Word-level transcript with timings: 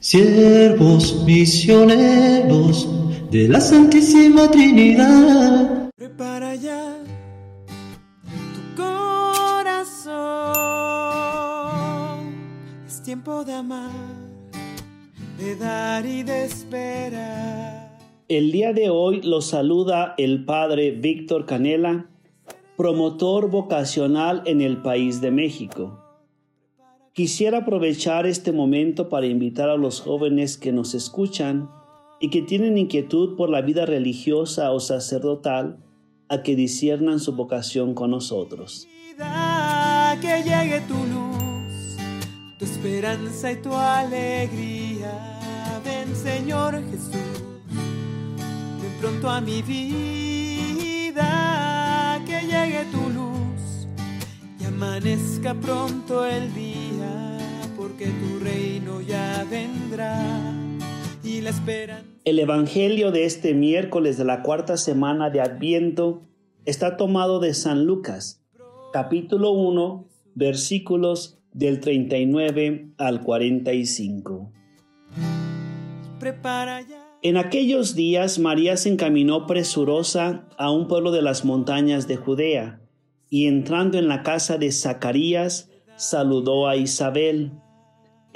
Siervos 0.00 1.24
misioneros 1.24 2.88
de 3.32 3.48
la 3.48 3.60
Santísima 3.60 4.48
Trinidad. 4.48 5.90
Prepara 5.96 6.54
ya 6.54 7.02
tu 8.54 8.80
corazón. 8.80 10.14
Es 12.86 13.02
tiempo 13.02 13.44
de 13.44 13.54
amar, 13.54 13.90
de 15.36 15.56
dar 15.56 16.06
y 16.06 16.22
de 16.22 16.44
esperar. 16.44 17.98
El 18.28 18.52
día 18.52 18.72
de 18.72 18.90
hoy 18.90 19.20
los 19.22 19.48
saluda 19.48 20.14
el 20.16 20.44
Padre 20.44 20.92
Víctor 20.92 21.44
Canela, 21.44 22.06
promotor 22.76 23.50
vocacional 23.50 24.44
en 24.46 24.60
el 24.60 24.80
país 24.80 25.20
de 25.20 25.32
México. 25.32 26.07
Quisiera 27.18 27.58
aprovechar 27.58 28.26
este 28.28 28.52
momento 28.52 29.08
para 29.08 29.26
invitar 29.26 29.68
a 29.70 29.76
los 29.76 30.00
jóvenes 30.00 30.56
que 30.56 30.70
nos 30.70 30.94
escuchan 30.94 31.68
y 32.20 32.30
que 32.30 32.42
tienen 32.42 32.78
inquietud 32.78 33.36
por 33.36 33.50
la 33.50 33.60
vida 33.60 33.86
religiosa 33.86 34.70
o 34.70 34.78
sacerdotal 34.78 35.80
a 36.28 36.44
que 36.44 36.54
disiernan 36.54 37.18
su 37.18 37.32
vocación 37.32 37.94
con 37.94 38.12
nosotros. 38.12 38.86
Que 40.20 40.44
llegue 40.44 40.80
tu 40.86 40.94
luz, 40.94 41.96
tu 42.56 42.64
esperanza 42.64 43.50
y 43.50 43.56
tu 43.62 43.74
alegría. 43.74 45.40
Ven 45.84 46.14
Señor 46.14 46.80
Jesús, 46.88 47.16
ven 48.80 48.92
pronto 49.00 49.28
a 49.28 49.40
mi 49.40 49.60
vida. 49.62 51.16
Que 52.24 52.42
llegue 52.42 52.84
tu 52.92 53.10
luz 53.10 53.88
y 54.60 54.64
amanezca 54.66 55.54
pronto 55.54 56.24
el 56.24 56.54
día 56.54 56.87
que 57.96 58.06
tu 58.06 58.38
reino 58.40 59.00
ya 59.00 59.46
vendrá 59.50 60.52
y 61.24 61.40
la. 61.40 61.52
El 62.24 62.38
Evangelio 62.38 63.10
de 63.10 63.24
este 63.24 63.54
miércoles 63.54 64.18
de 64.18 64.24
la 64.24 64.42
cuarta 64.42 64.76
semana 64.76 65.30
de 65.30 65.40
Adviento 65.40 66.22
está 66.64 66.96
tomado 66.96 67.40
de 67.40 67.54
San 67.54 67.84
Lucas, 67.84 68.42
capítulo 68.92 69.52
1, 69.52 70.06
versículos 70.34 71.38
del 71.52 71.80
39 71.80 72.92
al 72.98 73.22
45. 73.22 74.52
Prepara 76.18 76.82
ya. 76.82 77.04
En 77.22 77.36
aquellos 77.36 77.94
días 77.94 78.38
María 78.38 78.76
se 78.76 78.90
encaminó 78.90 79.46
presurosa 79.46 80.46
a 80.56 80.70
un 80.70 80.86
pueblo 80.86 81.10
de 81.10 81.22
las 81.22 81.44
montañas 81.44 82.06
de 82.06 82.16
Judea, 82.16 82.80
y 83.30 83.46
entrando 83.46 83.98
en 83.98 84.08
la 84.08 84.22
casa 84.22 84.56
de 84.58 84.70
Zacarías, 84.70 85.70
saludó 85.96 86.68
a 86.68 86.76
Isabel. 86.76 87.52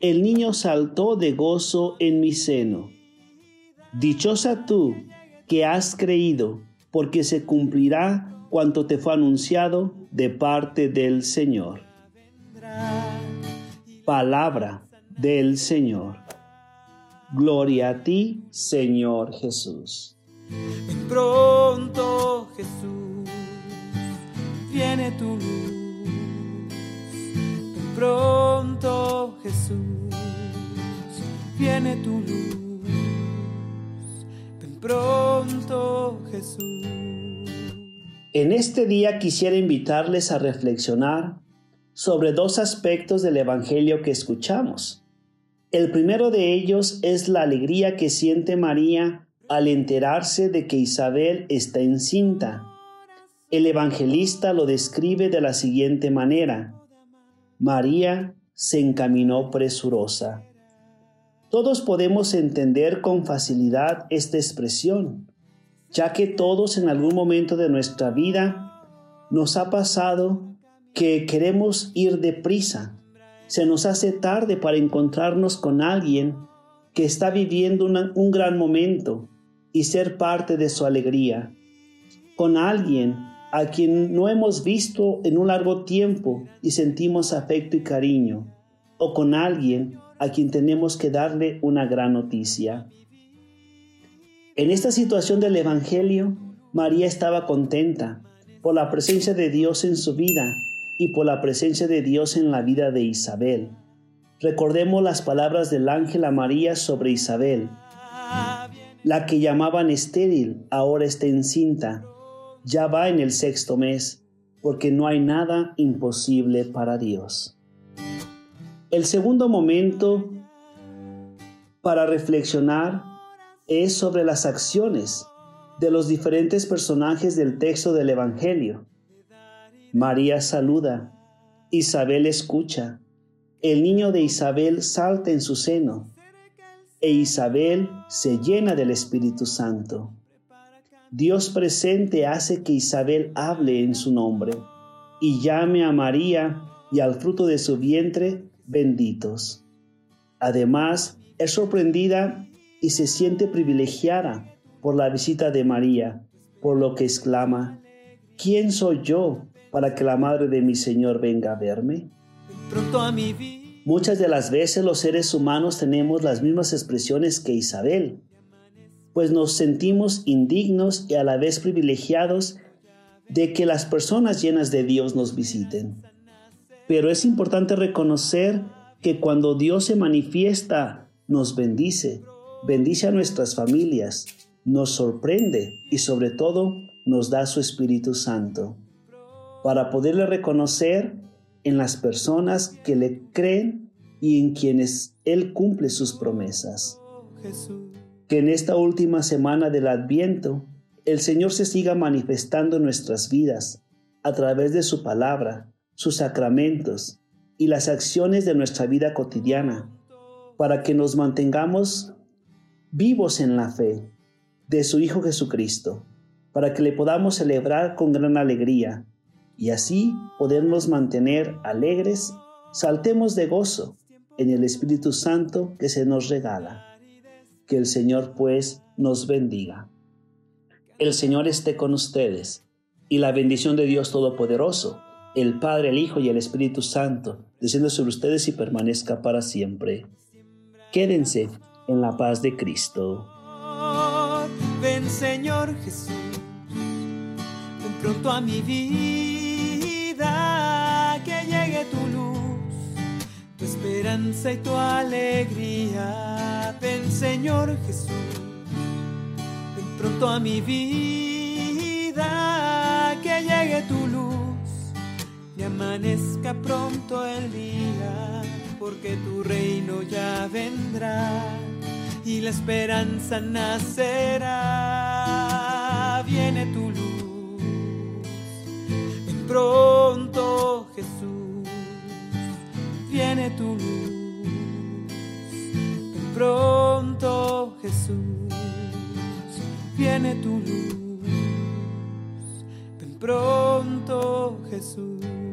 el 0.00 0.22
niño 0.22 0.54
saltó 0.54 1.16
de 1.16 1.32
gozo 1.32 1.96
en 1.98 2.20
mi 2.20 2.32
seno. 2.32 2.90
Dichosa 3.92 4.64
tú 4.64 4.94
que 5.46 5.64
has 5.64 5.94
creído, 5.94 6.60
porque 6.90 7.22
se 7.22 7.44
cumplirá 7.44 8.46
cuanto 8.50 8.86
te 8.86 8.98
fue 8.98 9.12
anunciado 9.12 9.94
de 10.10 10.30
parte 10.30 10.88
del 10.88 11.22
Señor. 11.22 11.82
Palabra 14.04 14.82
del 15.10 15.58
Señor. 15.58 16.16
Gloria 17.32 17.90
a 17.90 18.02
ti, 18.02 18.44
Señor 18.50 19.32
Jesús. 19.34 20.16
pronto, 21.08 22.48
Jesús, 22.56 23.28
viene 24.72 25.12
tu 25.12 25.36
luz. 25.36 25.80
pronto, 27.94 29.09
Jesús 29.42 30.14
viene 31.58 31.96
tu 31.96 32.20
luz. 32.20 32.86
pronto, 34.80 36.20
Jesús. 36.30 36.86
En 38.32 38.52
este 38.52 38.86
día 38.86 39.18
quisiera 39.18 39.56
invitarles 39.56 40.30
a 40.30 40.38
reflexionar 40.38 41.38
sobre 41.92 42.32
dos 42.32 42.58
aspectos 42.58 43.22
del 43.22 43.36
Evangelio 43.36 44.02
que 44.02 44.10
escuchamos. 44.10 45.04
El 45.72 45.90
primero 45.90 46.30
de 46.30 46.52
ellos 46.52 46.98
es 47.02 47.28
la 47.28 47.42
alegría 47.42 47.96
que 47.96 48.10
siente 48.10 48.56
María 48.56 49.28
al 49.48 49.68
enterarse 49.68 50.48
de 50.48 50.66
que 50.66 50.76
Isabel 50.76 51.46
está 51.48 51.80
encinta. 51.80 52.62
El 53.50 53.66
evangelista 53.66 54.52
lo 54.52 54.64
describe 54.64 55.28
de 55.28 55.40
la 55.40 55.54
siguiente 55.54 56.10
manera. 56.10 56.74
María 57.58 58.34
se 58.60 58.78
encaminó 58.78 59.50
presurosa. 59.50 60.44
Todos 61.48 61.80
podemos 61.80 62.34
entender 62.34 63.00
con 63.00 63.24
facilidad 63.24 64.04
esta 64.10 64.36
expresión, 64.36 65.32
ya 65.88 66.12
que 66.12 66.26
todos 66.26 66.76
en 66.76 66.90
algún 66.90 67.14
momento 67.14 67.56
de 67.56 67.70
nuestra 67.70 68.10
vida 68.10 68.84
nos 69.30 69.56
ha 69.56 69.70
pasado 69.70 70.58
que 70.92 71.24
queremos 71.24 71.90
ir 71.94 72.20
deprisa. 72.20 73.00
Se 73.46 73.64
nos 73.64 73.86
hace 73.86 74.12
tarde 74.12 74.58
para 74.58 74.76
encontrarnos 74.76 75.56
con 75.56 75.80
alguien 75.80 76.36
que 76.92 77.06
está 77.06 77.30
viviendo 77.30 77.86
un 77.86 78.30
gran 78.30 78.58
momento 78.58 79.30
y 79.72 79.84
ser 79.84 80.18
parte 80.18 80.58
de 80.58 80.68
su 80.68 80.84
alegría. 80.84 81.56
Con 82.36 82.58
alguien 82.58 83.16
a 83.52 83.66
quien 83.66 84.14
no 84.14 84.28
hemos 84.28 84.64
visto 84.64 85.20
en 85.24 85.38
un 85.38 85.48
largo 85.48 85.84
tiempo 85.84 86.44
y 86.62 86.72
sentimos 86.72 87.32
afecto 87.32 87.76
y 87.76 87.82
cariño. 87.82 88.54
O 88.98 89.14
con 89.14 89.34
alguien 89.34 89.98
a 90.18 90.30
quien 90.30 90.50
tenemos 90.50 90.96
que 90.96 91.10
darle 91.10 91.58
una 91.62 91.86
gran 91.86 92.12
noticia. 92.12 92.86
En 94.56 94.70
esta 94.70 94.90
situación 94.90 95.40
del 95.40 95.56
Evangelio, 95.56 96.36
María 96.72 97.06
estaba 97.06 97.46
contenta 97.46 98.22
por 98.62 98.74
la 98.74 98.90
presencia 98.90 99.32
de 99.32 99.48
Dios 99.48 99.84
en 99.84 99.96
su 99.96 100.14
vida 100.14 100.52
y 100.98 101.08
por 101.08 101.24
la 101.24 101.40
presencia 101.40 101.88
de 101.88 102.02
Dios 102.02 102.36
en 102.36 102.50
la 102.50 102.60
vida 102.60 102.90
de 102.90 103.00
Isabel. 103.00 103.70
Recordemos 104.40 105.02
las 105.02 105.22
palabras 105.22 105.70
del 105.70 105.88
ángel 105.88 106.24
a 106.24 106.30
María 106.30 106.76
sobre 106.76 107.10
Isabel. 107.10 107.70
La 109.02 109.24
que 109.24 109.40
llamaban 109.40 109.88
estéril 109.88 110.66
ahora 110.70 111.06
está 111.06 111.26
encinta, 111.26 112.04
ya 112.64 112.86
va 112.86 113.08
en 113.08 113.18
el 113.20 113.30
sexto 113.30 113.76
mes, 113.76 114.24
porque 114.62 114.90
no 114.90 115.06
hay 115.06 115.20
nada 115.20 115.72
imposible 115.76 116.64
para 116.64 116.98
Dios. 116.98 117.58
El 118.90 119.04
segundo 119.04 119.48
momento 119.48 120.30
para 121.80 122.06
reflexionar 122.06 123.02
es 123.66 123.94
sobre 123.94 124.24
las 124.24 124.46
acciones 124.46 125.26
de 125.78 125.90
los 125.90 126.08
diferentes 126.08 126.66
personajes 126.66 127.36
del 127.36 127.58
texto 127.58 127.92
del 127.92 128.10
Evangelio. 128.10 128.86
María 129.92 130.40
saluda, 130.40 131.12
Isabel 131.70 132.26
escucha, 132.26 133.00
el 133.62 133.82
niño 133.82 134.12
de 134.12 134.22
Isabel 134.22 134.82
salta 134.82 135.30
en 135.30 135.40
su 135.40 135.56
seno 135.56 136.10
e 137.00 137.10
Isabel 137.10 137.88
se 138.08 138.38
llena 138.38 138.74
del 138.74 138.90
Espíritu 138.90 139.46
Santo. 139.46 140.12
Dios 141.12 141.50
presente 141.50 142.26
hace 142.26 142.62
que 142.62 142.72
Isabel 142.72 143.32
hable 143.34 143.82
en 143.82 143.96
su 143.96 144.12
nombre 144.12 144.52
y 145.20 145.40
llame 145.40 145.84
a 145.84 145.90
María 145.90 146.62
y 146.92 147.00
al 147.00 147.16
fruto 147.16 147.46
de 147.46 147.58
su 147.58 147.78
vientre 147.78 148.44
benditos. 148.66 149.64
Además, 150.38 151.18
es 151.38 151.50
sorprendida 151.52 152.46
y 152.80 152.90
se 152.90 153.08
siente 153.08 153.48
privilegiada 153.48 154.54
por 154.80 154.94
la 154.94 155.08
visita 155.08 155.50
de 155.50 155.64
María, 155.64 156.24
por 156.60 156.78
lo 156.78 156.94
que 156.94 157.04
exclama, 157.04 157.80
¿quién 158.40 158.70
soy 158.70 159.00
yo 159.02 159.46
para 159.72 159.96
que 159.96 160.04
la 160.04 160.16
madre 160.16 160.46
de 160.46 160.62
mi 160.62 160.76
Señor 160.76 161.20
venga 161.20 161.52
a 161.52 161.56
verme? 161.56 162.08
Muchas 163.84 164.18
de 164.20 164.28
las 164.28 164.52
veces 164.52 164.84
los 164.84 165.00
seres 165.00 165.34
humanos 165.34 165.78
tenemos 165.78 166.22
las 166.22 166.40
mismas 166.40 166.72
expresiones 166.72 167.40
que 167.40 167.52
Isabel, 167.52 168.20
pues 169.12 169.30
nos 169.30 169.52
sentimos 169.52 170.22
indignos 170.26 171.06
y 171.08 171.14
a 171.14 171.24
la 171.24 171.36
vez 171.36 171.60
privilegiados 171.60 172.58
de 173.28 173.52
que 173.52 173.66
las 173.66 173.86
personas 173.86 174.42
llenas 174.42 174.70
de 174.70 174.84
Dios 174.84 175.14
nos 175.14 175.34
visiten. 175.34 176.02
Pero 176.88 177.10
es 177.10 177.24
importante 177.24 177.76
reconocer 177.76 178.62
que 179.00 179.20
cuando 179.20 179.54
Dios 179.54 179.84
se 179.84 179.96
manifiesta 179.96 181.08
nos 181.26 181.54
bendice, 181.54 182.22
bendice 182.66 183.06
a 183.06 183.12
nuestras 183.12 183.54
familias, 183.54 184.26
nos 184.64 184.90
sorprende 184.90 185.72
y 185.90 185.98
sobre 185.98 186.30
todo 186.30 186.74
nos 187.06 187.30
da 187.30 187.46
su 187.46 187.60
Espíritu 187.60 188.14
Santo 188.14 188.76
para 189.62 189.90
poderle 189.90 190.26
reconocer 190.26 191.14
en 191.64 191.78
las 191.78 191.96
personas 191.96 192.70
que 192.84 192.96
le 192.96 193.22
creen 193.32 193.90
y 194.20 194.40
en 194.40 194.54
quienes 194.54 195.14
Él 195.24 195.52
cumple 195.52 195.90
sus 195.90 196.14
promesas. 196.14 197.00
Que 198.30 198.38
en 198.38 198.48
esta 198.48 198.76
última 198.76 199.24
semana 199.24 199.70
del 199.70 199.88
Adviento 199.88 200.64
el 201.04 201.18
Señor 201.18 201.52
se 201.52 201.64
siga 201.64 201.96
manifestando 201.96 202.76
en 202.76 202.84
nuestras 202.84 203.28
vidas 203.28 203.82
a 204.22 204.32
través 204.34 204.72
de 204.72 204.84
su 204.84 205.02
palabra, 205.02 205.72
sus 205.94 206.18
sacramentos 206.18 207.18
y 207.58 207.66
las 207.66 207.88
acciones 207.88 208.44
de 208.44 208.54
nuestra 208.54 208.86
vida 208.86 209.14
cotidiana, 209.14 209.90
para 210.56 210.84
que 210.84 210.94
nos 210.94 211.16
mantengamos 211.16 212.14
vivos 212.92 213.40
en 213.40 213.56
la 213.56 213.68
fe 213.68 214.08
de 214.68 214.84
su 214.84 215.00
Hijo 215.00 215.22
Jesucristo, 215.22 216.06
para 216.52 216.72
que 216.72 216.82
le 216.82 216.92
podamos 216.92 217.34
celebrar 217.34 217.96
con 217.96 218.12
gran 218.12 218.36
alegría 218.36 219.06
y 219.56 219.70
así 219.70 220.14
podernos 220.38 220.86
mantener 220.86 221.56
alegres, 221.64 222.32
saltemos 222.72 223.34
de 223.34 223.48
gozo 223.48 223.96
en 224.38 224.50
el 224.50 224.62
Espíritu 224.62 225.12
Santo 225.12 225.74
que 225.80 225.88
se 225.88 226.06
nos 226.06 226.28
regala. 226.28 226.89
Que 227.70 227.78
el 227.78 227.86
Señor 227.86 228.34
pues 228.36 228.82
nos 228.96 229.26
bendiga. 229.28 229.88
El 230.98 231.14
Señor 231.14 231.46
esté 231.46 231.76
con 231.76 231.94
ustedes 231.94 232.64
y 233.08 233.18
la 233.18 233.30
bendición 233.30 233.76
de 233.76 233.86
Dios 233.86 234.10
Todopoderoso, 234.10 235.00
el 235.36 235.60
Padre, 235.60 235.90
el 235.90 235.98
Hijo 235.98 236.18
y 236.18 236.28
el 236.28 236.36
Espíritu 236.36 236.82
Santo, 236.82 237.38
descienda 237.60 237.88
sobre 237.88 238.08
ustedes 238.08 238.48
y 238.48 238.52
permanezca 238.52 239.22
para 239.22 239.40
siempre. 239.40 240.04
Quédense 240.90 241.48
en 241.86 242.00
la 242.00 242.16
paz 242.16 242.42
de 242.42 242.56
Cristo. 242.56 243.28
Ven 244.82 245.08
Señor 245.08 245.72
Jesús, 245.84 246.10
ven 246.68 247.94
pronto 248.02 248.32
a 248.32 248.40
mi 248.40 248.62
vida, 248.62 250.18
que 251.24 251.44
llegue 251.46 251.86
tu 251.88 252.04
luz, 252.08 252.58
tu 253.56 253.64
esperanza 253.64 254.50
y 254.52 254.56
tu 254.56 254.74
alegría. 254.74 255.79
Señor 257.20 257.68
Jesús, 257.86 258.08
ven 259.76 259.88
pronto 259.98 260.26
a 260.26 260.40
mi 260.40 260.62
vida, 260.62 262.24
que 263.22 263.42
llegue 263.42 263.82
tu 263.86 264.06
luz 264.06 264.56
y 265.54 265.62
amanezca 265.62 266.54
pronto 266.54 267.26
el 267.26 267.52
día, 267.52 268.40
porque 268.78 269.18
tu 269.18 269.42
reino 269.42 270.00
ya 270.00 270.48
vendrá 270.50 271.44
y 272.24 272.40
la 272.40 272.48
esperanza 272.48 273.38
nacerá. 273.38 274.56
Viene 276.26 276.64
tu 276.72 276.88
luz, 276.88 277.60
ven 279.26 279.44
pronto 279.46 280.88
Jesús, 280.96 281.68
viene 283.10 283.50
tu 283.50 283.74
luz, 283.74 284.08
ven 286.14 286.32
pronto 287.00 287.76
Jesús, 287.80 288.52
viene 289.96 290.34
tu 290.42 290.58
luz, 290.58 291.24
ven 292.98 293.16
pronto 293.18 294.60
Jesús. 294.68 295.49